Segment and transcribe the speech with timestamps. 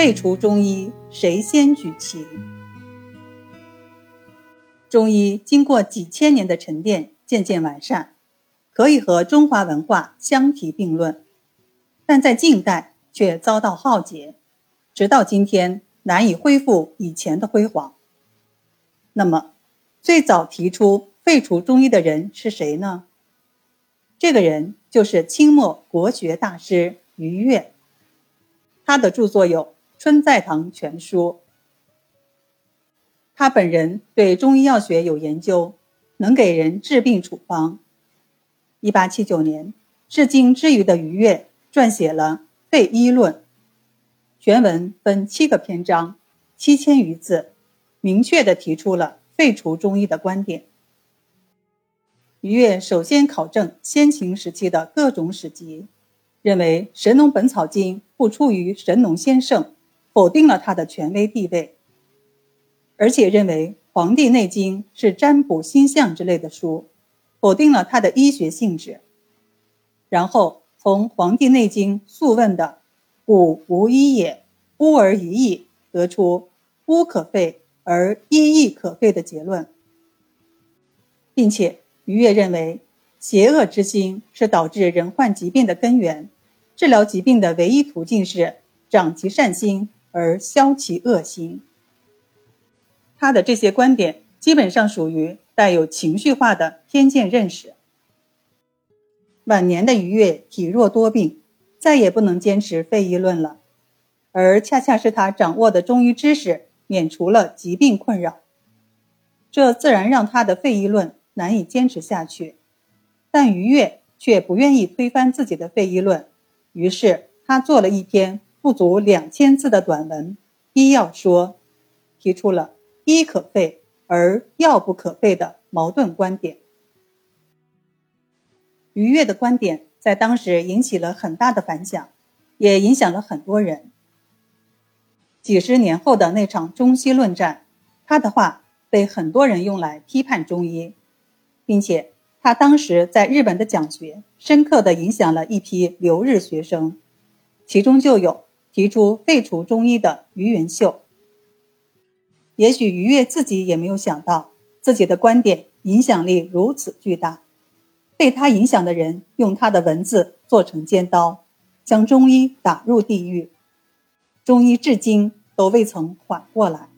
[0.00, 2.24] 废除中医，谁先举旗？
[4.88, 8.14] 中医经过几千年的沉淀，渐渐完善，
[8.72, 11.22] 可以和中华文化相提并论。
[12.06, 14.36] 但在近代却遭到浩劫，
[14.94, 17.92] 直到今天难以恢复以前的辉煌。
[19.12, 19.50] 那么，
[20.00, 23.04] 最早提出废除中医的人是谁呢？
[24.18, 27.66] 这个人就是清末国学大师俞樾。
[28.86, 29.64] 他的著作有
[30.00, 31.40] 《春在堂全书》。
[33.34, 35.74] 他本人对中医药学有研究，
[36.16, 37.78] 能给人治病处方。
[38.80, 39.74] 一八七九年，
[40.08, 43.34] 至今之余的俞樾撰写了《废医论》，
[44.38, 46.16] 全文分七个篇章，
[46.56, 47.50] 七千余字，
[48.00, 50.64] 明确地提出了废除中医的观点。
[52.40, 55.86] 俞樾首先考证先秦时期的各种史籍。
[56.40, 59.74] 认为《神农本草经》不出于神农先圣，
[60.20, 61.76] 否定了他的权威地位，
[62.98, 66.88] 而且认为《黄帝内经》是占卜星象之类的书，
[67.40, 69.00] 否定了它的医学性质。
[70.10, 72.80] 然后从《黄帝内经·素问》的
[73.24, 74.42] “吾无医也，
[74.76, 76.50] 巫而已矣”得出
[76.84, 79.66] “巫可废而医亦可废”的结论，
[81.32, 82.80] 并且于越认为。
[83.18, 86.28] 邪恶之心是导致人患疾病的根源，
[86.76, 88.56] 治疗疾病的唯一途径是
[88.90, 91.62] 长其善心而消其恶行。
[93.18, 97.74] 他的这些观点基本上属于带有情绪化的偏见认识。
[99.44, 101.40] 晚年的于越体弱多病，
[101.78, 103.58] 再也不能坚持废医论了，
[104.32, 108.40] 而恰恰是他掌握的中医知识免除了疾病困扰，
[109.50, 112.56] 这自然让他的废医论难以坚持下去。
[113.30, 116.26] 但于越却不愿意推翻自己的废医论，
[116.72, 120.32] 于是他做了一篇不足两千字的短文
[120.72, 121.48] 《医药说》，
[122.22, 122.74] 提出了
[123.04, 126.58] “医可废而药不可废”的矛盾观点。
[128.92, 132.08] 于越的观点在当时引起了很大的反响，
[132.58, 133.90] 也影响了很多人。
[135.40, 137.64] 几十年后的那场中西论战，
[138.06, 140.94] 他的话被很多人用来批判中医，
[141.64, 142.12] 并且。
[142.42, 146.96] 他当时在日本的讲学，深刻地影响了一批留日学生，
[147.66, 151.00] 其中就有提出废除中医的于元秀。
[152.56, 154.50] 也许于越自己也没有想到，
[154.82, 157.40] 自己的观点影响力如此巨大，
[158.18, 161.44] 被他影响的人用他的文字做成尖刀，
[161.86, 163.48] 将中医打入地狱，
[164.44, 166.89] 中医至今都未曾缓过来。